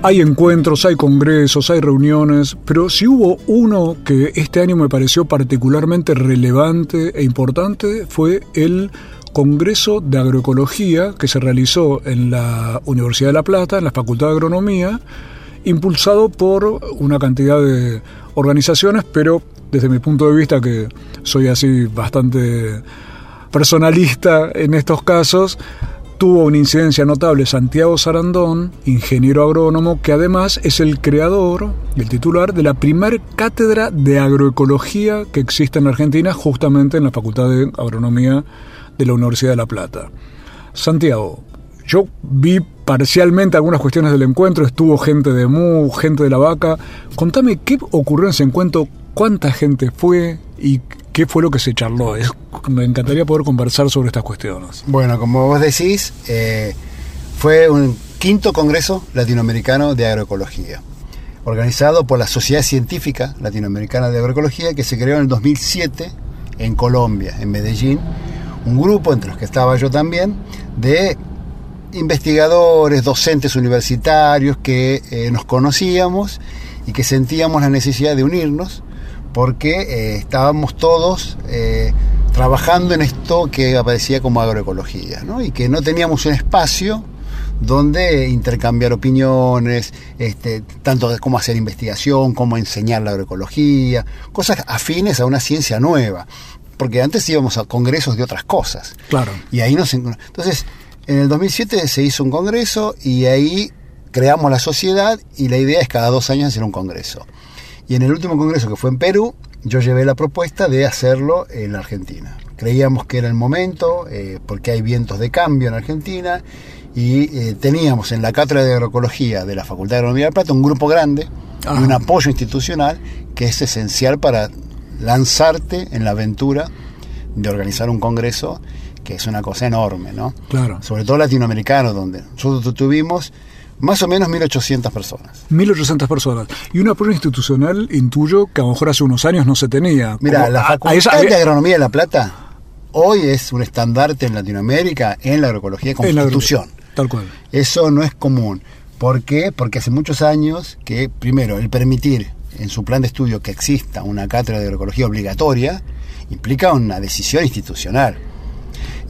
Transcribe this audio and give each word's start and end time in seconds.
Hay 0.00 0.20
encuentros, 0.20 0.84
hay 0.84 0.94
congresos, 0.94 1.70
hay 1.70 1.80
reuniones, 1.80 2.56
pero 2.64 2.88
si 2.88 3.08
hubo 3.08 3.38
uno 3.48 3.96
que 4.04 4.30
este 4.36 4.60
año 4.60 4.76
me 4.76 4.88
pareció 4.88 5.24
particularmente 5.24 6.14
relevante 6.14 7.18
e 7.18 7.24
importante 7.24 8.06
fue 8.08 8.42
el 8.54 8.92
Congreso 9.32 10.00
de 10.00 10.18
Agroecología 10.18 11.14
que 11.18 11.26
se 11.26 11.40
realizó 11.40 12.00
en 12.04 12.30
la 12.30 12.80
Universidad 12.84 13.30
de 13.30 13.32
La 13.34 13.42
Plata, 13.42 13.78
en 13.78 13.84
la 13.84 13.90
Facultad 13.90 14.28
de 14.28 14.32
Agronomía, 14.34 15.00
impulsado 15.64 16.28
por 16.28 16.80
una 16.98 17.18
cantidad 17.18 17.60
de 17.60 18.00
organizaciones, 18.34 19.04
pero 19.12 19.42
desde 19.72 19.88
mi 19.88 19.98
punto 19.98 20.30
de 20.30 20.36
vista, 20.36 20.60
que 20.60 20.88
soy 21.24 21.48
así 21.48 21.86
bastante 21.86 22.82
personalista 23.50 24.50
en 24.54 24.74
estos 24.74 25.02
casos, 25.02 25.58
tuvo 26.18 26.44
una 26.44 26.56
incidencia 26.56 27.04
notable 27.04 27.46
Santiago 27.46 27.96
Sarandón, 27.96 28.72
ingeniero 28.84 29.44
agrónomo, 29.44 30.02
que 30.02 30.12
además 30.12 30.60
es 30.64 30.80
el 30.80 31.00
creador 31.00 31.72
y 31.94 32.00
el 32.00 32.08
titular 32.08 32.52
de 32.52 32.64
la 32.64 32.74
primer 32.74 33.20
cátedra 33.36 33.92
de 33.92 34.18
agroecología 34.18 35.24
que 35.32 35.38
existe 35.38 35.78
en 35.78 35.86
Argentina, 35.86 36.32
justamente 36.32 36.96
en 36.96 37.04
la 37.04 37.12
Facultad 37.12 37.48
de 37.48 37.70
Agronomía 37.78 38.44
de 38.98 39.06
la 39.06 39.12
Universidad 39.12 39.52
de 39.52 39.56
La 39.56 39.66
Plata. 39.66 40.10
Santiago, 40.72 41.44
yo 41.86 42.06
vi 42.22 42.58
parcialmente 42.84 43.56
algunas 43.56 43.80
cuestiones 43.80 44.10
del 44.10 44.22
encuentro, 44.22 44.66
estuvo 44.66 44.98
gente 44.98 45.32
de 45.32 45.46
MU, 45.46 45.88
gente 45.90 46.24
de 46.24 46.30
la 46.30 46.38
vaca. 46.38 46.76
Contame 47.14 47.60
qué 47.64 47.78
ocurrió 47.92 48.26
en 48.26 48.30
ese 48.30 48.42
encuentro, 48.42 48.88
cuánta 49.14 49.52
gente 49.52 49.92
fue 49.92 50.38
y 50.58 50.80
qué 51.18 51.26
fue 51.26 51.42
lo 51.42 51.50
que 51.50 51.58
se 51.58 51.74
charló. 51.74 52.14
me 52.68 52.84
encantaría 52.84 53.24
poder 53.24 53.44
conversar 53.44 53.90
sobre 53.90 54.06
estas 54.06 54.22
cuestiones. 54.22 54.84
Bueno, 54.86 55.18
como 55.18 55.48
vos 55.48 55.60
decís, 55.60 56.12
eh, 56.28 56.76
fue 57.36 57.68
un 57.68 57.98
quinto 58.20 58.52
Congreso 58.52 59.02
Latinoamericano 59.14 59.96
de 59.96 60.06
Agroecología, 60.06 60.80
organizado 61.44 62.06
por 62.06 62.20
la 62.20 62.28
Sociedad 62.28 62.62
Científica 62.62 63.34
Latinoamericana 63.40 64.10
de 64.10 64.18
Agroecología, 64.18 64.74
que 64.74 64.84
se 64.84 64.96
creó 64.96 65.16
en 65.16 65.22
el 65.22 65.26
2007 65.26 66.12
en 66.58 66.76
Colombia, 66.76 67.36
en 67.40 67.50
Medellín. 67.50 67.98
Un 68.64 68.80
grupo, 68.80 69.12
entre 69.12 69.30
los 69.30 69.38
que 69.38 69.44
estaba 69.44 69.76
yo 69.76 69.90
también, 69.90 70.36
de 70.76 71.18
investigadores, 71.94 73.02
docentes 73.02 73.56
universitarios 73.56 74.56
que 74.58 75.02
eh, 75.10 75.32
nos 75.32 75.44
conocíamos 75.44 76.40
y 76.86 76.92
que 76.92 77.02
sentíamos 77.02 77.60
la 77.60 77.70
necesidad 77.70 78.14
de 78.14 78.22
unirnos 78.22 78.84
porque 79.32 79.82
eh, 79.82 80.16
estábamos 80.16 80.76
todos 80.76 81.38
eh, 81.48 81.92
trabajando 82.32 82.94
en 82.94 83.02
esto 83.02 83.50
que 83.50 83.76
aparecía 83.76 84.20
como 84.20 84.40
agroecología, 84.40 85.22
¿no? 85.24 85.42
y 85.42 85.50
que 85.50 85.68
no 85.68 85.82
teníamos 85.82 86.26
un 86.26 86.32
espacio 86.32 87.04
donde 87.60 88.28
intercambiar 88.28 88.92
opiniones, 88.92 89.92
este, 90.18 90.62
tanto 90.82 91.08
de 91.08 91.18
cómo 91.18 91.38
hacer 91.38 91.56
investigación, 91.56 92.32
cómo 92.34 92.56
enseñar 92.56 93.02
la 93.02 93.10
agroecología, 93.10 94.06
cosas 94.32 94.64
afines 94.66 95.20
a 95.20 95.26
una 95.26 95.40
ciencia 95.40 95.80
nueva, 95.80 96.26
porque 96.76 97.02
antes 97.02 97.28
íbamos 97.28 97.58
a 97.58 97.64
congresos 97.64 98.16
de 98.16 98.22
otras 98.22 98.44
cosas. 98.44 98.94
Claro. 99.08 99.32
Y 99.50 99.60
ahí 99.60 99.74
nos 99.74 99.92
entonces 99.94 100.66
en 101.06 101.18
el 101.18 101.28
2007 101.28 101.88
se 101.88 102.02
hizo 102.02 102.22
un 102.22 102.30
congreso 102.30 102.94
y 103.02 103.24
ahí 103.24 103.72
creamos 104.12 104.50
la 104.50 104.58
sociedad 104.58 105.18
y 105.36 105.48
la 105.48 105.56
idea 105.56 105.80
es 105.80 105.88
cada 105.88 106.08
dos 106.08 106.30
años 106.30 106.48
hacer 106.48 106.62
un 106.62 106.72
congreso. 106.72 107.26
Y 107.88 107.94
en 107.94 108.02
el 108.02 108.12
último 108.12 108.36
congreso 108.36 108.68
que 108.68 108.76
fue 108.76 108.90
en 108.90 108.98
Perú, 108.98 109.34
yo 109.64 109.80
llevé 109.80 110.04
la 110.04 110.14
propuesta 110.14 110.68
de 110.68 110.84
hacerlo 110.84 111.46
en 111.50 111.72
la 111.72 111.78
Argentina. 111.78 112.36
Creíamos 112.56 113.06
que 113.06 113.18
era 113.18 113.28
el 113.28 113.34
momento, 113.34 114.06
eh, 114.10 114.38
porque 114.44 114.72
hay 114.72 114.82
vientos 114.82 115.18
de 115.18 115.30
cambio 115.30 115.68
en 115.68 115.74
Argentina, 115.74 116.42
y 116.94 117.36
eh, 117.36 117.54
teníamos 117.58 118.12
en 118.12 118.22
la 118.22 118.32
cátedra 118.32 118.64
de 118.64 118.74
agroecología 118.74 119.44
de 119.44 119.54
la 119.54 119.64
Facultad 119.64 119.96
de 119.96 119.98
Agronomía 119.98 120.26
de 120.26 120.32
Plata 120.32 120.52
un 120.52 120.62
grupo 120.62 120.86
grande 120.86 121.28
y 121.64 121.82
un 121.82 121.92
apoyo 121.92 122.30
institucional 122.30 122.98
que 123.34 123.46
es 123.46 123.62
esencial 123.62 124.18
para 124.18 124.50
lanzarte 125.00 125.88
en 125.92 126.04
la 126.04 126.10
aventura 126.10 126.68
de 127.36 127.48
organizar 127.48 127.88
un 127.88 128.00
congreso 128.00 128.60
que 129.04 129.14
es 129.14 129.26
una 129.26 129.40
cosa 129.40 129.66
enorme, 129.66 130.12
¿no? 130.12 130.34
Claro. 130.48 130.82
Sobre 130.82 131.04
todo 131.04 131.16
latinoamericano, 131.16 131.94
donde 131.94 132.22
nosotros 132.22 132.74
tuvimos 132.74 133.32
más 133.80 134.02
o 134.02 134.08
menos 134.08 134.28
1.800 134.28 134.90
personas. 134.90 135.44
1.800 135.50 136.08
personas. 136.08 136.48
Y 136.72 136.80
un 136.80 136.88
apoyo 136.88 137.10
institucional, 137.12 137.88
intuyo, 137.92 138.46
que 138.52 138.60
a 138.60 138.64
lo 138.64 138.70
mejor 138.70 138.88
hace 138.88 139.04
unos 139.04 139.24
años 139.24 139.46
no 139.46 139.54
se 139.54 139.68
tenía. 139.68 140.16
Mira, 140.20 140.48
la 140.48 140.64
Facultad 140.64 141.20
de 141.22 141.34
Agronomía 141.34 141.74
de 141.74 141.78
La 141.78 141.88
Plata 141.88 142.48
hoy 142.92 143.20
es 143.20 143.52
un 143.52 143.62
estandarte 143.62 144.26
en 144.26 144.34
Latinoamérica 144.34 145.18
en 145.22 145.40
la 145.40 145.48
agroecología 145.48 145.94
como 145.94 146.08
institución. 146.08 146.70
Tal 146.94 147.08
cual. 147.08 147.26
Eso 147.52 147.90
no 147.90 148.02
es 148.02 148.14
común. 148.14 148.62
¿Por 148.98 149.22
qué? 149.22 149.52
Porque 149.54 149.78
hace 149.78 149.90
muchos 149.90 150.22
años 150.22 150.78
que, 150.84 151.08
primero, 151.08 151.58
el 151.58 151.70
permitir 151.70 152.32
en 152.58 152.68
su 152.68 152.84
plan 152.84 153.02
de 153.02 153.06
estudio 153.06 153.40
que 153.40 153.52
exista 153.52 154.02
una 154.02 154.26
cátedra 154.26 154.58
de 154.58 154.64
agroecología 154.64 155.06
obligatoria 155.06 155.82
implica 156.30 156.72
una 156.72 156.98
decisión 156.98 157.44
institucional. 157.44 158.18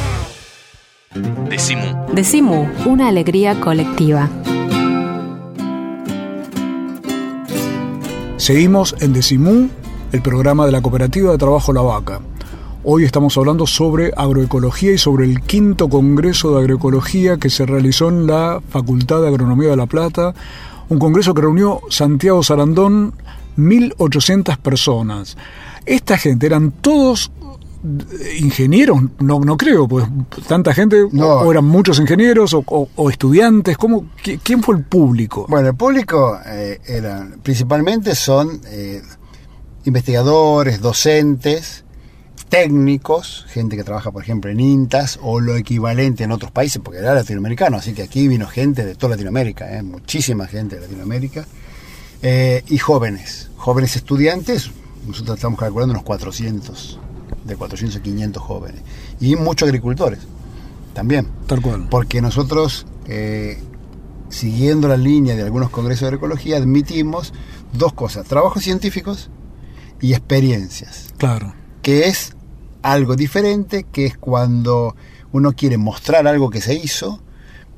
Decimu. 1.13 2.13
Decimu, 2.13 2.67
una 2.85 3.09
alegría 3.09 3.59
colectiva. 3.59 4.29
Seguimos 8.37 8.95
en 9.01 9.11
Decimú, 9.11 9.69
el 10.13 10.21
programa 10.21 10.65
de 10.65 10.71
la 10.71 10.81
Cooperativa 10.81 11.33
de 11.33 11.37
Trabajo 11.37 11.73
La 11.73 11.81
Vaca. 11.81 12.21
Hoy 12.85 13.03
estamos 13.03 13.37
hablando 13.37 13.67
sobre 13.67 14.13
agroecología 14.15 14.93
y 14.93 14.97
sobre 14.97 15.25
el 15.25 15.41
quinto 15.41 15.89
Congreso 15.89 16.55
de 16.55 16.61
Agroecología 16.61 17.37
que 17.37 17.49
se 17.49 17.65
realizó 17.65 18.07
en 18.07 18.25
la 18.25 18.61
Facultad 18.69 19.21
de 19.21 19.27
Agronomía 19.27 19.71
de 19.71 19.77
La 19.77 19.87
Plata, 19.87 20.33
un 20.87 20.97
congreso 20.97 21.33
que 21.33 21.41
reunió 21.41 21.81
Santiago 21.89 22.41
Sarandón 22.41 23.15
1.800 23.57 24.57
personas. 24.59 25.37
Esta 25.85 26.17
gente 26.17 26.45
eran 26.45 26.71
todos 26.71 27.31
ingenieros, 28.39 29.01
no, 29.19 29.39
no 29.39 29.57
creo, 29.57 29.87
pues 29.87 30.05
tanta 30.47 30.73
gente, 30.73 31.01
o, 31.01 31.51
eran 31.51 31.65
muchos 31.65 31.99
ingenieros 31.99 32.53
o, 32.53 33.09
estudiantes, 33.09 33.77
¿cómo, 33.77 34.09
¿quién 34.43 34.61
fue 34.61 34.75
el 34.75 34.83
público? 34.83 35.47
Bueno, 35.49 35.69
el 35.69 35.75
público 35.75 36.39
eh, 36.45 36.79
eran, 36.85 37.39
principalmente 37.41 38.13
son 38.13 38.61
eh, 38.67 39.01
investigadores, 39.85 40.79
docentes, 40.79 41.83
técnicos, 42.49 43.45
gente 43.49 43.75
que 43.75 43.83
trabaja, 43.83 44.11
por 44.11 44.21
ejemplo, 44.21 44.51
en 44.51 44.59
INTAS 44.59 45.17
o 45.23 45.39
lo 45.39 45.55
equivalente 45.55 46.23
en 46.23 46.31
otros 46.31 46.51
países, 46.51 46.81
porque 46.83 46.99
era 46.99 47.15
latinoamericano, 47.15 47.77
así 47.77 47.93
que 47.93 48.03
aquí 48.03 48.27
vino 48.27 48.45
gente 48.45 48.85
de 48.85 48.93
toda 48.93 49.11
Latinoamérica, 49.11 49.75
eh, 49.75 49.81
muchísima 49.81 50.45
gente 50.47 50.75
de 50.75 50.81
Latinoamérica, 50.81 51.45
y 52.23 52.77
jóvenes, 52.77 53.49
jóvenes 53.57 53.95
estudiantes, 53.95 54.69
nosotros 55.07 55.37
estamos 55.37 55.59
calculando 55.59 55.93
unos 55.93 56.03
400 56.03 56.99
de 57.45 57.55
400 57.55 57.99
a 57.99 58.03
500 58.03 58.43
jóvenes. 58.43 58.81
Y 59.19 59.35
muchos 59.35 59.67
agricultores 59.67 60.19
también. 60.93 61.27
Tal 61.47 61.61
cual. 61.61 61.87
Porque 61.89 62.21
nosotros, 62.21 62.85
eh, 63.07 63.59
siguiendo 64.29 64.87
la 64.87 64.97
línea 64.97 65.35
de 65.35 65.43
algunos 65.43 65.69
congresos 65.69 66.01
de 66.01 66.07
agroecología, 66.07 66.57
admitimos 66.57 67.33
dos 67.73 67.93
cosas, 67.93 68.27
trabajos 68.27 68.63
científicos 68.63 69.29
y 70.01 70.13
experiencias. 70.13 71.07
Claro. 71.17 71.53
Que 71.81 72.07
es 72.07 72.35
algo 72.81 73.15
diferente, 73.15 73.85
que 73.91 74.05
es 74.05 74.17
cuando 74.17 74.95
uno 75.31 75.53
quiere 75.53 75.77
mostrar 75.77 76.27
algo 76.27 76.49
que 76.49 76.61
se 76.61 76.73
hizo, 76.75 77.21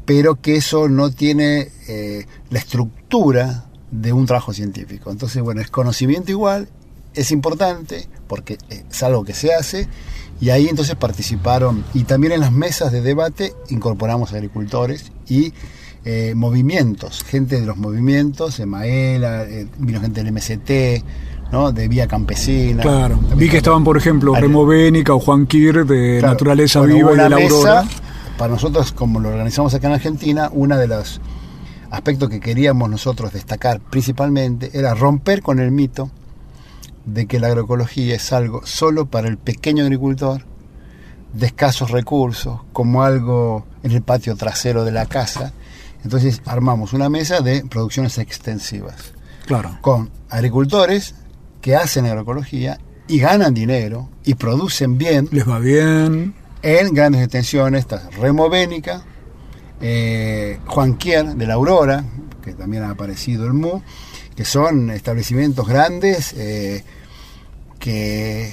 pero 0.05 0.41
que 0.41 0.55
eso 0.55 0.89
no 0.89 1.11
tiene 1.11 1.71
eh, 1.87 2.25
la 2.49 2.59
estructura 2.59 3.65
de 3.91 4.11
un 4.11 4.25
trabajo 4.25 4.53
científico. 4.53 5.11
Entonces, 5.11 5.41
bueno, 5.41 5.61
es 5.61 5.69
conocimiento 5.69 6.31
igual, 6.31 6.67
es 7.13 7.31
importante, 7.31 8.07
porque 8.27 8.57
es 8.69 9.03
algo 9.03 9.23
que 9.23 9.33
se 9.33 9.53
hace, 9.53 9.87
y 10.39 10.49
ahí 10.49 10.67
entonces 10.67 10.95
participaron, 10.95 11.83
y 11.93 12.03
también 12.03 12.33
en 12.33 12.41
las 12.41 12.51
mesas 12.51 12.91
de 12.91 13.01
debate 13.01 13.53
incorporamos 13.69 14.33
agricultores 14.33 15.11
y 15.27 15.53
eh, 16.05 16.33
movimientos, 16.35 17.23
gente 17.23 17.59
de 17.59 17.65
los 17.65 17.77
movimientos, 17.77 18.59
Emaela, 18.59 19.43
eh, 19.43 19.67
vino 19.77 20.01
gente 20.01 20.21
del 20.21 20.33
MST, 20.33 21.03
¿no? 21.51 21.71
de 21.71 21.87
Vía 21.87 22.07
Campesina. 22.07 22.83
Claro, 22.83 23.19
vi 23.37 23.47
que 23.47 23.57
estaban, 23.57 23.85
por 23.85 23.95
ejemplo, 23.95 24.35
Remo 24.35 24.65
Bénica 24.65 25.13
o 25.13 25.19
Juan 25.19 25.45
Kir 25.45 25.85
de 25.85 26.21
Naturaleza 26.21 26.81
Viva 26.81 27.13
y 27.13 27.17
de 27.17 27.29
la 27.29 27.35
Aurora. 27.37 27.85
Para 28.37 28.51
nosotros, 28.51 28.91
como 28.91 29.19
lo 29.19 29.29
organizamos 29.29 29.73
acá 29.73 29.87
en 29.87 29.93
Argentina, 29.93 30.49
uno 30.51 30.75
de 30.77 30.87
los 30.87 31.21
aspectos 31.89 32.27
que 32.27 32.39
queríamos 32.39 32.89
nosotros 32.89 33.31
destacar 33.31 33.79
principalmente 33.79 34.71
era 34.73 34.95
romper 34.95 35.41
con 35.41 35.59
el 35.59 35.71
mito 35.71 36.09
de 37.05 37.25
que 37.25 37.39
la 37.39 37.47
agroecología 37.47 38.15
es 38.15 38.31
algo 38.33 38.65
solo 38.65 39.05
para 39.07 39.27
el 39.27 39.37
pequeño 39.37 39.83
agricultor, 39.83 40.45
de 41.33 41.47
escasos 41.47 41.91
recursos, 41.91 42.61
como 42.73 43.03
algo 43.03 43.65
en 43.81 43.91
el 43.91 44.01
patio 44.01 44.35
trasero 44.35 44.85
de 44.85 44.91
la 44.91 45.07
casa. 45.07 45.51
Entonces 46.03 46.41
armamos 46.45 46.93
una 46.93 47.09
mesa 47.09 47.41
de 47.41 47.65
producciones 47.65 48.17
extensivas. 48.17 49.13
Claro. 49.45 49.77
Con 49.81 50.11
agricultores 50.29 51.15
que 51.61 51.75
hacen 51.75 52.05
agroecología 52.05 52.77
y 53.07 53.19
ganan 53.19 53.53
dinero 53.53 54.09
y 54.23 54.35
producen 54.35 54.97
bien. 54.97 55.27
Les 55.31 55.47
va 55.47 55.59
bien. 55.59 56.35
En 56.61 56.93
grandes 56.93 57.21
extensiones, 57.21 57.81
está 57.81 58.09
Remo 58.11 58.49
Bénica, 58.49 59.03
eh, 59.81 60.59
Juan 60.65 60.93
Quier 60.93 61.35
de 61.35 61.47
la 61.47 61.55
Aurora, 61.55 62.05
que 62.41 62.53
también 62.53 62.83
ha 62.83 62.91
aparecido 62.91 63.45
el 63.45 63.53
MU, 63.53 63.81
que 64.35 64.45
son 64.45 64.89
establecimientos 64.91 65.67
grandes 65.67 66.33
eh, 66.37 66.83
que 67.79 68.51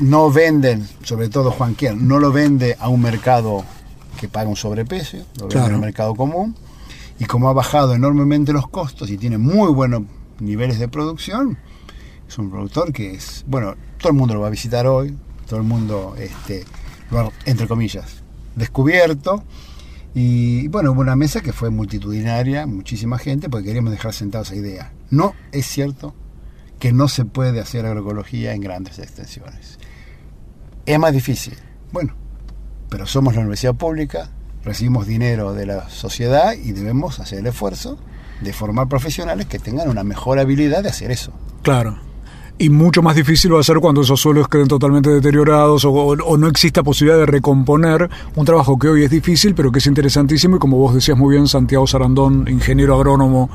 no 0.00 0.30
venden, 0.30 0.86
sobre 1.02 1.28
todo 1.28 1.50
Juan 1.50 1.74
Quier, 1.74 1.96
no 1.96 2.18
lo 2.18 2.32
vende 2.32 2.76
a 2.78 2.88
un 2.88 3.00
mercado 3.02 3.64
que 4.18 4.28
paga 4.28 4.48
un 4.48 4.56
sobreprecio, 4.56 5.20
lo 5.36 5.42
vende 5.42 5.54
Claro. 5.54 5.68
en 5.68 5.74
el 5.74 5.80
mercado 5.80 6.14
común. 6.14 6.56
Y 7.18 7.26
como 7.26 7.48
ha 7.48 7.52
bajado 7.52 7.94
enormemente 7.94 8.52
los 8.52 8.68
costos 8.68 9.10
y 9.10 9.18
tiene 9.18 9.36
muy 9.38 9.70
buenos 9.72 10.02
niveles 10.40 10.78
de 10.78 10.88
producción, 10.88 11.58
es 12.26 12.38
un 12.38 12.50
productor 12.50 12.92
que 12.92 13.12
es, 13.14 13.44
bueno, 13.46 13.74
todo 13.98 14.10
el 14.12 14.18
mundo 14.18 14.34
lo 14.34 14.40
va 14.40 14.46
a 14.46 14.50
visitar 14.50 14.86
hoy, 14.86 15.16
todo 15.46 15.60
el 15.60 15.66
mundo, 15.66 16.14
este, 16.18 16.64
lo 17.10 17.20
ha, 17.20 17.30
entre 17.44 17.68
comillas, 17.68 18.22
descubierto. 18.56 19.44
Y 20.14 20.68
bueno, 20.68 20.92
hubo 20.92 21.00
una 21.00 21.16
mesa 21.16 21.40
que 21.40 21.52
fue 21.52 21.70
multitudinaria, 21.70 22.66
muchísima 22.66 23.18
gente, 23.18 23.48
porque 23.48 23.66
queríamos 23.66 23.92
dejar 23.92 24.12
sentada 24.12 24.42
esa 24.42 24.56
idea. 24.56 24.92
No 25.10 25.34
es 25.52 25.66
cierto 25.66 26.14
que 26.78 26.92
no 26.92 27.08
se 27.08 27.24
puede 27.24 27.60
hacer 27.60 27.86
agroecología 27.86 28.54
en 28.54 28.60
grandes 28.60 28.98
extensiones. 28.98 29.78
Es 30.86 30.98
más 30.98 31.12
difícil. 31.12 31.54
Bueno, 31.92 32.14
pero 32.88 33.06
somos 33.06 33.34
la 33.34 33.40
universidad 33.40 33.74
pública, 33.74 34.30
recibimos 34.64 35.06
dinero 35.06 35.52
de 35.54 35.66
la 35.66 35.88
sociedad 35.88 36.54
y 36.54 36.72
debemos 36.72 37.20
hacer 37.20 37.38
el 37.40 37.46
esfuerzo 37.46 37.98
de 38.40 38.52
formar 38.52 38.88
profesionales 38.88 39.46
que 39.46 39.58
tengan 39.58 39.88
una 39.88 40.02
mejor 40.02 40.38
habilidad 40.38 40.82
de 40.82 40.88
hacer 40.88 41.10
eso. 41.10 41.32
Claro. 41.62 42.09
Y 42.62 42.68
mucho 42.68 43.00
más 43.00 43.16
difícil 43.16 43.54
va 43.54 43.60
a 43.60 43.62
ser 43.62 43.78
cuando 43.78 44.02
esos 44.02 44.20
suelos 44.20 44.46
queden 44.46 44.68
totalmente 44.68 45.08
deteriorados 45.08 45.86
o, 45.86 45.90
o- 45.92 46.36
no 46.36 46.46
exista 46.46 46.82
posibilidad 46.82 47.18
de 47.18 47.24
recomponer 47.24 48.10
un 48.36 48.44
trabajo 48.44 48.78
que 48.78 48.86
hoy 48.88 49.02
es 49.02 49.10
difícil, 49.10 49.54
pero 49.54 49.72
que 49.72 49.78
es 49.78 49.86
interesantísimo. 49.86 50.56
Y 50.56 50.58
como 50.58 50.76
vos 50.76 50.92
decías 50.94 51.16
muy 51.16 51.34
bien, 51.34 51.48
Santiago 51.48 51.86
Sarandón, 51.86 52.46
ingeniero 52.48 52.96
agrónomo, 52.96 53.48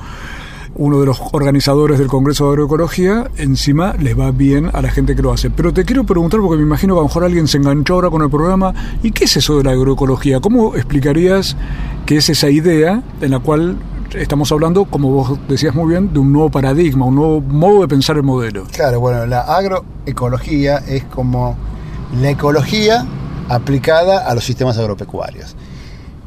uno 0.73 0.99
de 0.99 1.05
los 1.05 1.21
organizadores 1.33 1.99
del 1.99 2.07
Congreso 2.07 2.45
de 2.45 2.53
Agroecología, 2.53 3.29
encima 3.37 3.93
les 3.93 4.17
va 4.19 4.31
bien 4.31 4.71
a 4.73 4.81
la 4.81 4.89
gente 4.89 5.15
que 5.15 5.21
lo 5.21 5.31
hace. 5.31 5.51
Pero 5.51 5.71
te 5.71 5.85
quiero 5.85 6.03
preguntar, 6.03 6.39
porque 6.41 6.57
me 6.57 6.63
imagino 6.63 6.95
que 6.95 6.99
a 6.99 7.03
lo 7.03 7.07
mejor 7.07 7.25
alguien 7.25 7.47
se 7.47 7.59
enganchó 7.59 7.93
ahora 7.93 8.09
con 8.09 8.23
el 8.23 8.31
programa, 8.31 8.73
¿y 9.03 9.11
qué 9.11 9.25
es 9.25 9.37
eso 9.37 9.55
de 9.59 9.65
la 9.65 9.71
agroecología? 9.71 10.39
¿Cómo 10.39 10.75
explicarías 10.75 11.55
qué 12.07 12.17
es 12.17 12.27
esa 12.29 12.49
idea 12.49 13.03
en 13.21 13.29
la 13.31 13.39
cual 13.39 13.77
estamos 14.17 14.51
hablando, 14.51 14.85
como 14.85 15.11
vos 15.11 15.39
decías 15.47 15.73
muy 15.75 15.89
bien, 15.89 16.13
de 16.13 16.19
un 16.19 16.31
nuevo 16.31 16.49
paradigma, 16.49 17.05
un 17.05 17.15
nuevo 17.15 17.41
modo 17.41 17.81
de 17.81 17.87
pensar 17.87 18.17
el 18.17 18.23
modelo? 18.23 18.65
Claro, 18.71 18.99
bueno, 18.99 19.25
la 19.25 19.41
agroecología 19.41 20.77
es 20.87 21.03
como 21.05 21.55
la 22.19 22.29
ecología 22.29 23.05
aplicada 23.49 24.27
a 24.27 24.33
los 24.35 24.43
sistemas 24.43 24.77
agropecuarios. 24.77 25.55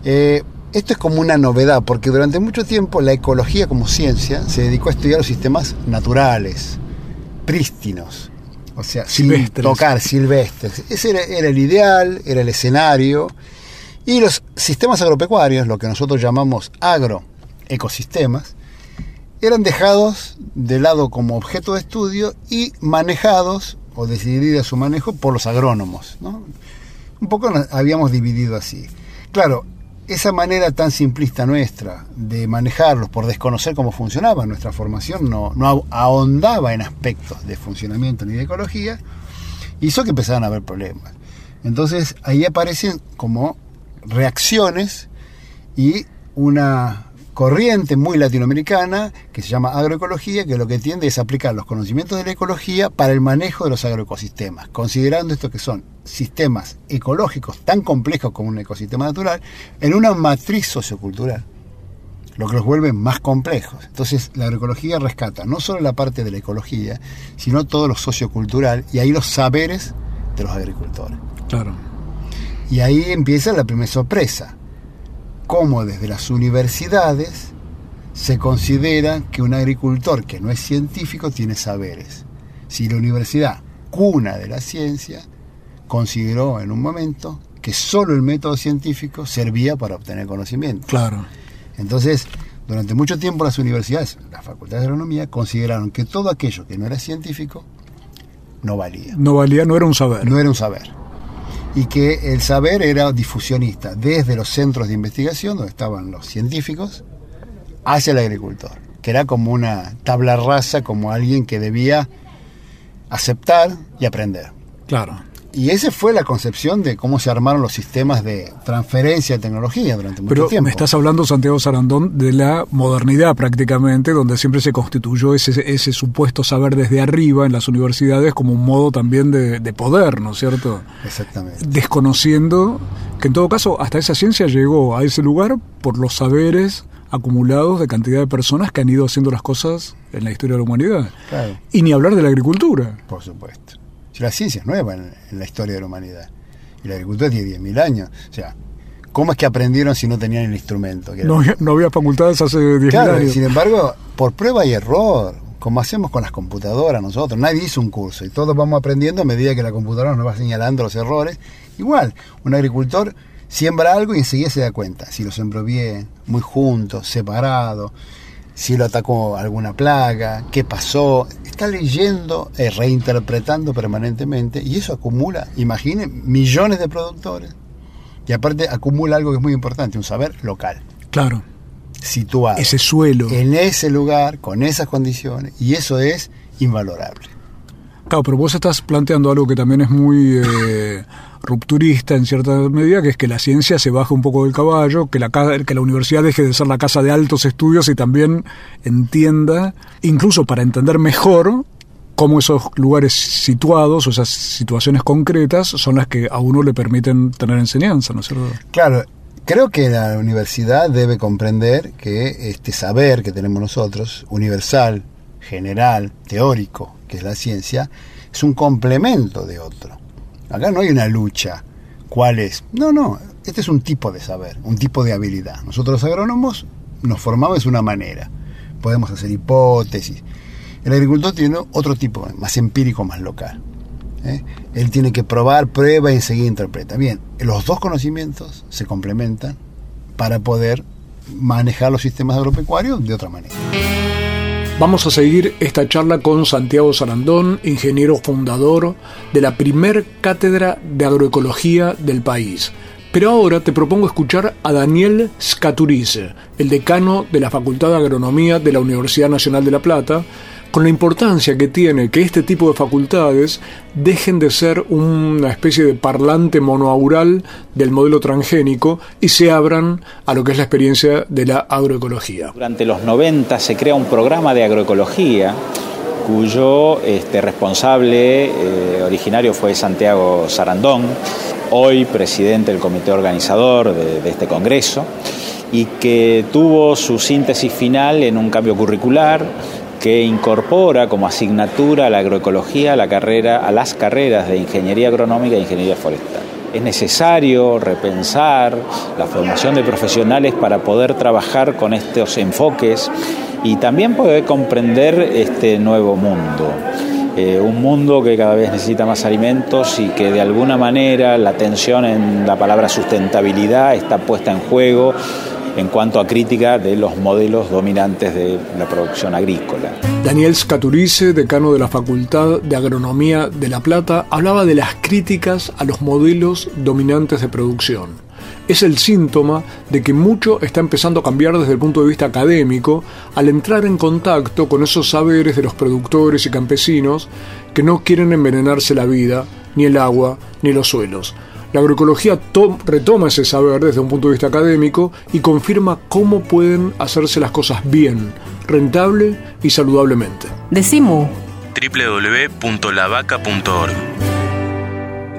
Eh, 0.04 0.42
esto 0.72 0.92
es 0.92 0.98
como 0.98 1.20
una 1.20 1.38
novedad, 1.38 1.82
porque 1.82 2.10
durante 2.10 2.38
mucho 2.40 2.64
tiempo 2.64 3.00
la 3.00 3.12
ecología 3.12 3.66
como 3.66 3.88
ciencia 3.88 4.42
se 4.42 4.62
dedicó 4.62 4.90
a 4.90 4.92
estudiar 4.92 5.18
los 5.18 5.26
sistemas 5.26 5.74
naturales, 5.86 6.78
prístinos, 7.46 8.30
o 8.76 8.84
sea, 8.84 9.06
sin 9.06 9.30
Silvestres. 9.30 9.64
tocar, 9.64 10.00
silvestres. 10.00 10.84
Ese 10.88 11.10
era, 11.10 11.22
era 11.22 11.48
el 11.48 11.58
ideal, 11.58 12.20
era 12.24 12.42
el 12.42 12.48
escenario. 12.48 13.28
Y 14.04 14.20
los 14.20 14.42
sistemas 14.56 15.02
agropecuarios, 15.02 15.66
lo 15.66 15.78
que 15.78 15.88
nosotros 15.88 16.20
llamamos 16.20 16.70
agroecosistemas, 17.68 18.54
eran 19.40 19.62
dejados 19.62 20.36
de 20.54 20.80
lado 20.80 21.10
como 21.10 21.36
objeto 21.36 21.74
de 21.74 21.80
estudio 21.80 22.34
y 22.50 22.72
manejados 22.80 23.78
o 23.94 24.06
decidida 24.06 24.64
su 24.64 24.76
manejo 24.76 25.12
por 25.14 25.32
los 25.32 25.46
agrónomos. 25.46 26.16
¿no? 26.20 26.42
Un 27.20 27.28
poco 27.28 27.50
nos 27.50 27.72
habíamos 27.72 28.10
dividido 28.10 28.56
así. 28.56 28.86
Claro, 29.30 29.64
esa 30.08 30.32
manera 30.32 30.72
tan 30.72 30.90
simplista 30.90 31.46
nuestra 31.46 32.06
de 32.16 32.48
manejarlos 32.48 33.10
por 33.10 33.26
desconocer 33.26 33.74
cómo 33.74 33.92
funcionaba 33.92 34.46
nuestra 34.46 34.72
formación, 34.72 35.28
no, 35.28 35.52
no 35.54 35.84
ahondaba 35.90 36.72
en 36.72 36.82
aspectos 36.82 37.46
de 37.46 37.56
funcionamiento 37.56 38.24
ni 38.24 38.34
de 38.34 38.42
ecología, 38.42 38.98
hizo 39.80 40.02
que 40.02 40.10
empezaran 40.10 40.44
a 40.44 40.46
haber 40.46 40.62
problemas. 40.62 41.12
Entonces 41.62 42.16
ahí 42.22 42.44
aparecen 42.44 43.00
como 43.16 43.56
reacciones 44.02 45.08
y 45.76 46.06
una 46.34 47.07
corriente 47.38 47.96
muy 47.96 48.18
latinoamericana 48.18 49.12
que 49.30 49.42
se 49.42 49.48
llama 49.48 49.70
agroecología, 49.70 50.44
que 50.44 50.58
lo 50.58 50.66
que 50.66 50.80
tiende 50.80 51.06
es 51.06 51.18
aplicar 51.18 51.54
los 51.54 51.66
conocimientos 51.66 52.18
de 52.18 52.24
la 52.24 52.32
ecología 52.32 52.90
para 52.90 53.12
el 53.12 53.20
manejo 53.20 53.62
de 53.62 53.70
los 53.70 53.84
agroecosistemas, 53.84 54.66
considerando 54.70 55.34
esto 55.34 55.48
que 55.48 55.60
son 55.60 55.84
sistemas 56.02 56.80
ecológicos 56.88 57.60
tan 57.60 57.82
complejos 57.82 58.32
como 58.32 58.48
un 58.48 58.58
ecosistema 58.58 59.04
natural 59.04 59.40
en 59.80 59.94
una 59.94 60.14
matriz 60.14 60.66
sociocultural, 60.66 61.44
lo 62.34 62.48
que 62.48 62.56
los 62.56 62.64
vuelve 62.64 62.92
más 62.92 63.20
complejos. 63.20 63.84
Entonces 63.84 64.32
la 64.34 64.46
agroecología 64.46 64.98
rescata 64.98 65.44
no 65.44 65.60
solo 65.60 65.78
la 65.78 65.92
parte 65.92 66.24
de 66.24 66.32
la 66.32 66.38
ecología, 66.38 67.00
sino 67.36 67.62
todo 67.68 67.86
lo 67.86 67.94
sociocultural 67.94 68.84
y 68.92 68.98
ahí 68.98 69.12
los 69.12 69.26
saberes 69.26 69.94
de 70.34 70.42
los 70.42 70.50
agricultores. 70.50 71.16
Claro. 71.48 71.72
Y 72.68 72.80
ahí 72.80 73.12
empieza 73.12 73.52
la 73.52 73.62
primera 73.62 73.86
sorpresa. 73.86 74.57
Cómo 75.48 75.86
desde 75.86 76.08
las 76.08 76.28
universidades 76.28 77.52
se 78.12 78.38
considera 78.38 79.22
que 79.32 79.40
un 79.40 79.54
agricultor 79.54 80.26
que 80.26 80.40
no 80.40 80.50
es 80.50 80.60
científico 80.60 81.30
tiene 81.30 81.54
saberes. 81.54 82.26
Si 82.68 82.86
la 82.86 82.96
universidad, 82.96 83.62
cuna 83.90 84.36
de 84.36 84.46
la 84.46 84.60
ciencia, 84.60 85.22
consideró 85.86 86.60
en 86.60 86.70
un 86.70 86.82
momento 86.82 87.40
que 87.62 87.72
solo 87.72 88.14
el 88.14 88.20
método 88.20 88.58
científico 88.58 89.24
servía 89.24 89.74
para 89.74 89.94
obtener 89.96 90.26
conocimiento. 90.26 90.86
Claro. 90.86 91.24
Entonces, 91.78 92.26
durante 92.66 92.92
mucho 92.92 93.18
tiempo 93.18 93.42
las 93.42 93.58
universidades, 93.58 94.18
las 94.30 94.44
facultades 94.44 94.82
de 94.82 94.88
agronomía, 94.88 95.28
consideraron 95.28 95.90
que 95.90 96.04
todo 96.04 96.28
aquello 96.28 96.66
que 96.66 96.76
no 96.76 96.84
era 96.84 96.98
científico 96.98 97.64
no 98.62 98.76
valía. 98.76 99.14
No 99.16 99.32
valía, 99.32 99.64
no 99.64 99.78
era 99.78 99.86
un 99.86 99.94
saber. 99.94 100.28
No 100.28 100.38
era 100.38 100.50
un 100.50 100.54
saber. 100.54 101.07
Y 101.78 101.86
que 101.86 102.32
el 102.32 102.40
saber 102.40 102.82
era 102.82 103.12
difusionista, 103.12 103.94
desde 103.94 104.34
los 104.34 104.48
centros 104.48 104.88
de 104.88 104.94
investigación, 104.94 105.56
donde 105.56 105.70
estaban 105.70 106.10
los 106.10 106.26
científicos, 106.26 107.04
hacia 107.84 108.10
el 108.10 108.18
agricultor, 108.18 108.72
que 109.00 109.10
era 109.10 109.26
como 109.26 109.52
una 109.52 109.94
tabla 110.02 110.34
rasa, 110.34 110.82
como 110.82 111.12
alguien 111.12 111.46
que 111.46 111.60
debía 111.60 112.08
aceptar 113.10 113.76
y 114.00 114.06
aprender. 114.06 114.50
Claro. 114.88 115.20
Y 115.58 115.70
esa 115.70 115.90
fue 115.90 116.12
la 116.12 116.22
concepción 116.22 116.82
de 116.84 116.96
cómo 116.96 117.18
se 117.18 117.30
armaron 117.30 117.60
los 117.60 117.72
sistemas 117.72 118.22
de 118.22 118.52
transferencia 118.64 119.36
de 119.36 119.42
tecnología 119.42 119.96
durante 119.96 120.22
mucho 120.22 120.32
Pero 120.32 120.46
tiempo. 120.46 120.64
me 120.64 120.70
estás 120.70 120.94
hablando, 120.94 121.26
Santiago 121.26 121.58
Sarandón, 121.58 122.16
de 122.16 122.32
la 122.32 122.64
modernidad 122.70 123.34
prácticamente, 123.34 124.12
donde 124.12 124.36
siempre 124.36 124.60
se 124.60 124.70
constituyó 124.72 125.34
ese, 125.34 125.50
ese 125.72 125.92
supuesto 125.92 126.44
saber 126.44 126.76
desde 126.76 127.00
arriba 127.00 127.44
en 127.44 127.50
las 127.52 127.66
universidades 127.66 128.34
como 128.34 128.52
un 128.52 128.64
modo 128.64 128.92
también 128.92 129.32
de, 129.32 129.58
de 129.58 129.72
poder, 129.72 130.20
¿no 130.20 130.30
es 130.30 130.38
cierto? 130.38 130.80
Exactamente. 131.04 131.64
Desconociendo 131.66 132.80
que 133.20 133.26
en 133.26 133.34
todo 133.34 133.48
caso 133.48 133.80
hasta 133.80 133.98
esa 133.98 134.14
ciencia 134.14 134.46
llegó 134.46 134.96
a 134.96 135.02
ese 135.02 135.22
lugar 135.22 135.56
por 135.82 135.98
los 135.98 136.14
saberes 136.14 136.84
acumulados 137.10 137.80
de 137.80 137.88
cantidad 137.88 138.20
de 138.20 138.26
personas 138.28 138.70
que 138.70 138.82
han 138.82 138.88
ido 138.88 139.04
haciendo 139.04 139.30
las 139.32 139.42
cosas 139.42 139.96
en 140.12 140.22
la 140.22 140.30
historia 140.30 140.54
de 140.54 140.58
la 140.58 140.64
humanidad. 140.64 141.10
Claro, 141.28 141.58
Y 141.72 141.82
ni 141.82 141.90
hablar 141.92 142.14
de 142.14 142.22
la 142.22 142.28
agricultura. 142.28 142.96
por 143.08 143.22
supuesto. 143.22 143.74
Si 144.18 144.24
la 144.24 144.32
ciencia 144.32 144.62
es 144.62 144.66
nueva 144.66 144.94
en, 144.94 145.12
en 145.30 145.38
la 145.38 145.44
historia 145.44 145.74
de 145.76 145.80
la 145.80 145.86
humanidad. 145.86 146.28
Y 146.82 146.88
la 146.88 146.94
agricultura 146.94 147.30
tiene 147.30 147.56
10.000 147.56 147.80
años. 147.80 148.10
O 148.28 148.32
sea, 148.32 148.56
¿cómo 149.12 149.30
es 149.30 149.38
que 149.38 149.46
aprendieron 149.46 149.94
si 149.94 150.08
no 150.08 150.18
tenían 150.18 150.42
el 150.46 150.52
instrumento? 150.54 151.12
Que 151.14 151.22
No 151.22 151.38
había, 151.38 151.54
no 151.60 151.70
había 151.70 151.88
facultades 151.88 152.42
hace 152.42 152.58
10.000 152.58 152.90
Claro, 152.90 153.16
y 153.18 153.20
años. 153.22 153.32
sin 153.32 153.44
embargo, 153.44 153.94
por 154.16 154.32
prueba 154.32 154.66
y 154.66 154.72
error, 154.72 155.36
como 155.60 155.80
hacemos 155.80 156.10
con 156.10 156.22
las 156.22 156.32
computadoras 156.32 157.00
nosotros, 157.00 157.38
nadie 157.38 157.62
hizo 157.62 157.80
un 157.80 157.90
curso 157.90 158.24
y 158.24 158.28
todos 158.30 158.56
vamos 158.56 158.76
aprendiendo 158.80 159.22
a 159.22 159.24
medida 159.24 159.54
que 159.54 159.62
la 159.62 159.70
computadora 159.70 160.16
nos 160.16 160.26
va 160.26 160.34
señalando 160.36 160.82
los 160.82 160.96
errores. 160.96 161.38
Igual, 161.78 162.12
un 162.44 162.54
agricultor 162.56 163.14
siembra 163.46 163.92
algo 163.92 164.16
y 164.16 164.18
enseguida 164.18 164.50
se 164.50 164.58
da 164.62 164.72
cuenta, 164.72 165.06
si 165.12 165.22
lo 165.22 165.30
sembró 165.30 165.62
bien, 165.62 166.08
muy 166.26 166.40
juntos, 166.40 167.06
separado, 167.06 167.92
si 168.54 168.76
lo 168.76 168.84
atacó 168.84 169.36
alguna 169.36 169.74
plaga, 169.76 170.44
qué 170.50 170.64
pasó. 170.64 171.28
Está 171.58 171.66
leyendo, 171.66 172.52
eh, 172.56 172.70
reinterpretando 172.70 173.74
permanentemente 173.74 174.62
y 174.62 174.76
eso 174.76 174.92
acumula, 174.92 175.48
imaginen, 175.56 176.22
millones 176.24 176.78
de 176.78 176.88
productores. 176.88 177.52
Y 178.28 178.32
aparte 178.32 178.68
acumula 178.68 179.16
algo 179.16 179.32
que 179.32 179.38
es 179.38 179.42
muy 179.42 179.52
importante, 179.54 179.98
un 179.98 180.04
saber 180.04 180.36
local 180.44 180.80
Claro, 181.10 181.42
situado 182.00 182.58
ese 182.58 182.78
suelo. 182.78 183.28
en 183.32 183.54
ese 183.54 183.90
lugar, 183.90 184.38
con 184.38 184.62
esas 184.62 184.86
condiciones, 184.86 185.52
y 185.60 185.74
eso 185.74 185.98
es 185.98 186.30
invalorable. 186.60 187.26
Claro, 188.08 188.22
pero 188.22 188.36
vos 188.38 188.54
estás 188.54 188.80
planteando 188.80 189.30
algo 189.30 189.46
que 189.46 189.54
también 189.54 189.82
es 189.82 189.90
muy 189.90 190.40
eh, 190.42 191.04
rupturista 191.42 192.14
en 192.14 192.24
cierta 192.24 192.52
medida, 192.70 193.02
que 193.02 193.10
es 193.10 193.16
que 193.18 193.28
la 193.28 193.38
ciencia 193.38 193.78
se 193.78 193.90
baje 193.90 194.14
un 194.14 194.22
poco 194.22 194.44
del 194.44 194.54
caballo, 194.54 195.08
que 195.08 195.18
la, 195.18 195.28
que 195.28 195.74
la 195.74 195.80
universidad 195.80 196.22
deje 196.22 196.42
de 196.42 196.54
ser 196.54 196.66
la 196.66 196.78
casa 196.78 197.02
de 197.02 197.10
altos 197.10 197.44
estudios 197.44 197.88
y 197.88 197.94
también 197.94 198.44
entienda, 198.82 199.74
incluso 200.00 200.46
para 200.46 200.62
entender 200.62 200.98
mejor, 200.98 201.64
cómo 202.14 202.38
esos 202.38 202.62
lugares 202.76 203.12
situados, 203.12 204.06
o 204.06 204.10
esas 204.10 204.28
situaciones 204.28 205.02
concretas, 205.02 205.68
son 205.68 205.96
las 205.96 206.06
que 206.06 206.28
a 206.30 206.38
uno 206.38 206.62
le 206.62 206.72
permiten 206.74 207.30
tener 207.30 207.58
enseñanza, 207.58 208.14
¿no 208.14 208.20
es 208.20 208.28
cierto? 208.28 208.48
Claro, 208.70 209.04
creo 209.44 209.68
que 209.68 209.90
la 209.90 210.18
universidad 210.18 210.88
debe 210.88 211.18
comprender 211.18 211.92
que 211.92 212.50
este 212.50 212.72
saber 212.72 213.22
que 213.22 213.32
tenemos 213.32 213.60
nosotros, 213.60 214.26
universal, 214.30 215.04
general, 215.40 216.10
teórico, 216.26 216.97
que 217.08 217.16
es 217.16 217.22
la 217.22 217.34
ciencia, 217.34 217.90
es 218.32 218.42
un 218.42 218.54
complemento 218.54 219.46
de 219.46 219.58
otro. 219.58 219.98
Acá 220.50 220.70
no 220.70 220.80
hay 220.80 220.90
una 220.90 221.08
lucha. 221.08 221.64
¿Cuál 222.08 222.38
es? 222.38 222.64
No, 222.72 222.92
no, 222.92 223.18
este 223.44 223.60
es 223.60 223.68
un 223.68 223.80
tipo 223.80 224.12
de 224.12 224.20
saber, 224.20 224.58
un 224.62 224.76
tipo 224.76 225.04
de 225.04 225.12
habilidad. 225.12 225.62
Nosotros 225.62 226.00
los 226.00 226.10
agrónomos 226.10 226.66
nos 227.02 227.20
formamos 227.20 227.62
de 227.62 227.68
una 227.68 227.82
manera. 227.82 228.30
Podemos 228.80 229.10
hacer 229.10 229.30
hipótesis. 229.30 230.22
El 230.84 230.92
agricultor 230.92 231.32
tiene 231.32 231.58
otro 231.72 231.96
tipo, 231.96 232.28
más 232.38 232.56
empírico, 232.56 233.04
más 233.04 233.20
local. 233.20 233.60
¿eh? 234.24 234.42
Él 234.74 234.90
tiene 234.90 235.12
que 235.12 235.24
probar, 235.24 235.68
prueba 235.68 236.12
y 236.12 236.16
enseguida 236.16 236.46
interpreta. 236.46 236.96
Bien, 236.96 237.20
los 237.38 237.64
dos 237.66 237.80
conocimientos 237.80 238.64
se 238.68 238.86
complementan 238.86 239.56
para 240.16 240.38
poder 240.38 240.84
manejar 241.34 241.92
los 241.92 242.02
sistemas 242.02 242.36
agropecuarios 242.36 243.04
de 243.04 243.14
otra 243.14 243.28
manera. 243.28 243.54
Vamos 244.78 245.04
a 245.08 245.10
seguir 245.10 245.56
esta 245.58 245.88
charla 245.88 246.20
con 246.20 246.46
Santiago 246.46 246.92
Sarandón, 246.92 247.58
ingeniero 247.64 248.14
fundador 248.18 248.94
de 249.32 249.40
la 249.40 249.56
primer 249.56 250.04
cátedra 250.20 250.78
de 250.80 251.04
agroecología 251.04 251.96
del 251.98 252.22
país. 252.22 252.70
Pero 253.10 253.30
ahora 253.30 253.58
te 253.58 253.72
propongo 253.72 254.06
escuchar 254.06 254.54
a 254.62 254.72
Daniel 254.72 255.30
Scaturice, 255.40 256.32
el 256.58 256.68
decano 256.68 257.26
de 257.32 257.40
la 257.40 257.50
Facultad 257.50 257.88
de 257.88 257.96
Agronomía 257.96 258.60
de 258.60 258.70
la 258.70 258.78
Universidad 258.78 259.28
Nacional 259.28 259.64
de 259.64 259.72
La 259.72 259.82
Plata, 259.82 260.22
con 260.70 260.82
la 260.82 260.88
importancia 260.88 261.56
que 261.56 261.68
tiene 261.68 262.10
que 262.10 262.20
este 262.20 262.42
tipo 262.42 262.68
de 262.68 262.74
facultades 262.74 263.60
dejen 263.94 264.38
de 264.38 264.50
ser 264.50 264.84
una 264.88 265.50
especie 265.50 265.84
de 265.84 265.94
parlante 265.94 266.60
monoaural 266.60 267.42
del 267.74 267.90
modelo 267.90 268.20
transgénico 268.20 269.00
y 269.20 269.28
se 269.28 269.50
abran 269.50 270.02
a 270.26 270.34
lo 270.34 270.44
que 270.44 270.52
es 270.52 270.58
la 270.58 270.64
experiencia 270.64 271.24
de 271.28 271.46
la 271.46 271.58
agroecología. 271.58 272.50
Durante 272.52 272.84
los 272.84 273.02
90 273.02 273.58
se 273.58 273.76
crea 273.76 273.94
un 273.94 274.04
programa 274.04 274.54
de 274.54 274.64
agroecología 274.64 275.54
cuyo 276.26 277.00
este, 277.00 277.40
responsable 277.40 278.44
eh, 278.46 279.02
originario 279.02 279.54
fue 279.54 279.74
Santiago 279.74 280.46
Sarandón, 280.48 281.04
hoy 281.70 282.04
presidente 282.04 282.70
del 282.70 282.80
comité 282.80 283.12
organizador 283.12 283.94
de, 283.94 284.20
de 284.20 284.28
este 284.28 284.46
congreso, 284.46 285.06
y 285.72 285.86
que 285.86 286.44
tuvo 286.52 286.94
su 286.96 287.18
síntesis 287.18 287.72
final 287.72 288.22
en 288.22 288.36
un 288.36 288.50
cambio 288.50 288.76
curricular 288.76 289.42
que 290.00 290.22
incorpora 290.22 291.08
como 291.08 291.26
asignatura 291.26 292.06
a 292.06 292.10
la 292.10 292.18
agroecología 292.18 292.92
a, 292.92 292.96
la 292.96 293.08
carrera, 293.08 293.66
a 293.66 293.72
las 293.72 293.94
carreras 293.94 294.48
de 294.48 294.56
ingeniería 294.56 295.08
agronómica 295.08 295.56
e 295.56 295.60
ingeniería 295.60 295.96
forestal. 295.96 296.42
Es 296.72 296.82
necesario 296.82 297.78
repensar 297.78 298.76
la 299.18 299.26
formación 299.26 299.74
de 299.74 299.82
profesionales 299.82 300.54
para 300.54 300.78
poder 300.78 301.14
trabajar 301.14 301.76
con 301.76 301.94
estos 301.94 302.36
enfoques 302.36 303.10
y 303.64 303.76
también 303.76 304.14
poder 304.14 304.44
comprender 304.44 305.18
este 305.18 305.78
nuevo 305.78 306.14
mundo. 306.14 306.70
Eh, 307.36 307.60
un 307.60 307.80
mundo 307.80 308.20
que 308.20 308.36
cada 308.36 308.56
vez 308.56 308.72
necesita 308.72 309.06
más 309.06 309.24
alimentos 309.24 310.00
y 310.00 310.08
que 310.08 310.32
de 310.32 310.40
alguna 310.40 310.76
manera 310.76 311.38
la 311.38 311.50
atención 311.50 312.04
en 312.04 312.44
la 312.44 312.56
palabra 312.56 312.88
sustentabilidad 312.88 313.94
está 313.94 314.18
puesta 314.18 314.50
en 314.50 314.58
juego 314.58 315.14
en 315.78 315.86
cuanto 315.86 316.18
a 316.18 316.26
crítica 316.26 316.76
de 316.76 316.96
los 316.96 317.16
modelos 317.16 317.70
dominantes 317.70 318.34
de 318.34 318.58
la 318.76 318.88
producción 318.88 319.32
agrícola. 319.36 319.92
Daniel 320.24 320.56
Scaturice, 320.56 321.32
decano 321.32 321.72
de 321.72 321.78
la 321.78 321.86
Facultad 321.86 322.60
de 322.60 322.74
Agronomía 322.74 323.48
de 323.48 323.68
La 323.68 323.78
Plata, 323.78 324.26
hablaba 324.28 324.64
de 324.64 324.74
las 324.74 324.96
críticas 325.00 325.72
a 325.78 325.84
los 325.84 326.02
modelos 326.02 326.68
dominantes 326.76 327.40
de 327.42 327.48
producción. 327.48 328.10
Es 328.66 328.82
el 328.82 328.98
síntoma 328.98 329.62
de 329.88 330.02
que 330.02 330.12
mucho 330.12 330.60
está 330.60 330.80
empezando 330.80 331.20
a 331.20 331.22
cambiar 331.22 331.56
desde 331.56 331.74
el 331.74 331.78
punto 331.78 332.02
de 332.02 332.08
vista 332.08 332.26
académico 332.26 333.04
al 333.36 333.48
entrar 333.48 333.84
en 333.84 333.98
contacto 333.98 334.68
con 334.68 334.82
esos 334.82 335.08
saberes 335.08 335.54
de 335.54 335.62
los 335.62 335.74
productores 335.74 336.44
y 336.44 336.50
campesinos 336.50 337.28
que 337.72 337.84
no 337.84 338.02
quieren 338.02 338.32
envenenarse 338.32 338.96
la 338.96 339.06
vida, 339.06 339.44
ni 339.76 339.84
el 339.84 339.96
agua, 339.96 340.38
ni 340.60 340.72
los 340.72 340.88
suelos, 340.88 341.36
la 341.72 341.80
agroecología 341.80 342.38
retoma 342.86 343.28
ese 343.28 343.44
saber 343.44 343.84
desde 343.84 344.00
un 344.00 344.08
punto 344.08 344.28
de 344.28 344.32
vista 344.32 344.46
académico 344.46 345.12
y 345.32 345.40
confirma 345.40 345.98
cómo 346.08 346.40
pueden 346.40 346.94
hacerse 346.98 347.40
las 347.40 347.50
cosas 347.50 347.82
bien, 347.84 348.32
rentable 348.66 349.38
y 349.62 349.70
saludablemente. 349.70 350.48
Decimu 350.70 351.28
www.lavaca.org 351.80 353.92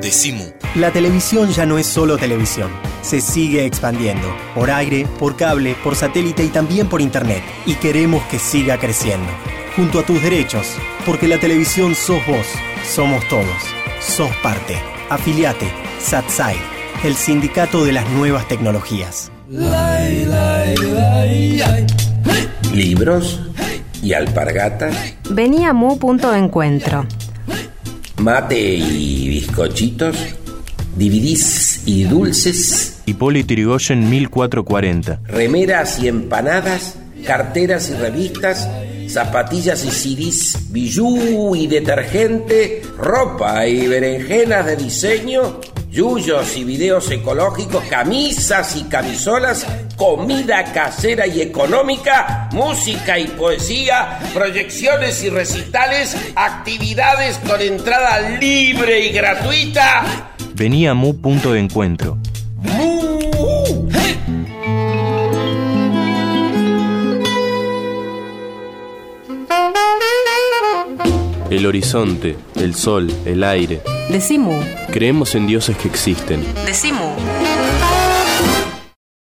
Decimu. 0.01 0.45
La 0.75 0.91
televisión 0.91 1.51
ya 1.51 1.65
no 1.65 1.77
es 1.77 1.85
solo 1.85 2.17
televisión. 2.17 2.69
Se 3.01 3.19
sigue 3.19 3.65
expandiendo. 3.65 4.33
Por 4.55 4.71
aire, 4.71 5.05
por 5.17 5.35
cable, 5.35 5.75
por 5.83 5.95
satélite 5.95 6.45
y 6.45 6.47
también 6.47 6.87
por 6.87 7.01
internet. 7.01 7.43
Y 7.65 7.73
queremos 7.73 8.23
que 8.25 8.39
siga 8.39 8.77
creciendo. 8.77 9.27
Junto 9.75 9.99
a 9.99 10.03
tus 10.03 10.23
derechos. 10.23 10.77
Porque 11.05 11.27
la 11.27 11.37
televisión 11.37 11.95
sos 11.95 12.25
vos. 12.25 12.47
Somos 12.85 13.27
todos. 13.27 13.57
Sos 13.99 14.33
parte. 14.37 14.81
Afiliate 15.09 15.88
SATSAI, 15.99 16.55
el 17.03 17.15
sindicato 17.15 17.83
de 17.83 17.91
las 17.91 18.09
nuevas 18.09 18.47
tecnologías. 18.47 19.31
Libros 22.73 23.41
y 24.01 24.13
alpargatas. 24.13 24.95
Venía 25.29 25.73
Mu 25.73 25.99
punto 25.99 26.31
de 26.31 26.39
encuentro. 26.39 27.05
Mate 28.17 28.59
y 28.59 29.29
bizcochitos. 29.29 30.17
Dividís 30.95 31.83
y 31.85 32.03
dulces. 32.03 33.01
Hipólito 33.05 33.53
Yrigoyen 33.53 34.09
1440. 34.09 35.19
Remeras 35.25 35.99
y 35.99 36.07
empanadas. 36.07 36.95
Carteras 37.25 37.89
y 37.89 37.93
revistas 37.95 38.67
zapatillas 39.09 39.83
y 39.83 39.89
CDs, 39.89 40.71
bijú 40.71 41.55
y 41.55 41.67
detergente, 41.67 42.83
ropa 42.97 43.65
y 43.65 43.87
berenjenas 43.87 44.65
de 44.67 44.75
diseño, 44.75 45.59
yuyos 45.89 46.55
y 46.55 46.63
videos 46.63 47.09
ecológicos, 47.11 47.83
camisas 47.85 48.75
y 48.75 48.83
camisolas, 48.83 49.65
comida 49.95 50.63
casera 50.71 51.27
y 51.27 51.41
económica, 51.41 52.49
música 52.51 53.17
y 53.17 53.27
poesía, 53.27 54.19
proyecciones 54.33 55.23
y 55.23 55.29
recitales, 55.29 56.15
actividades 56.35 57.37
con 57.39 57.61
entrada 57.61 58.37
libre 58.39 59.07
y 59.07 59.11
gratuita. 59.11 60.33
Venía 60.53 60.93
Mu 60.93 61.15
punto 61.15 61.53
de 61.53 61.59
encuentro. 61.59 62.17
El 71.49 71.65
horizonte, 71.65 72.35
el 72.55 72.75
sol, 72.75 73.11
el 73.25 73.43
aire. 73.43 73.81
Decimu. 74.11 74.61
Creemos 74.91 75.33
en 75.33 75.47
dioses 75.47 75.75
que 75.77 75.87
existen. 75.87 76.43
Decimu. 76.67 77.15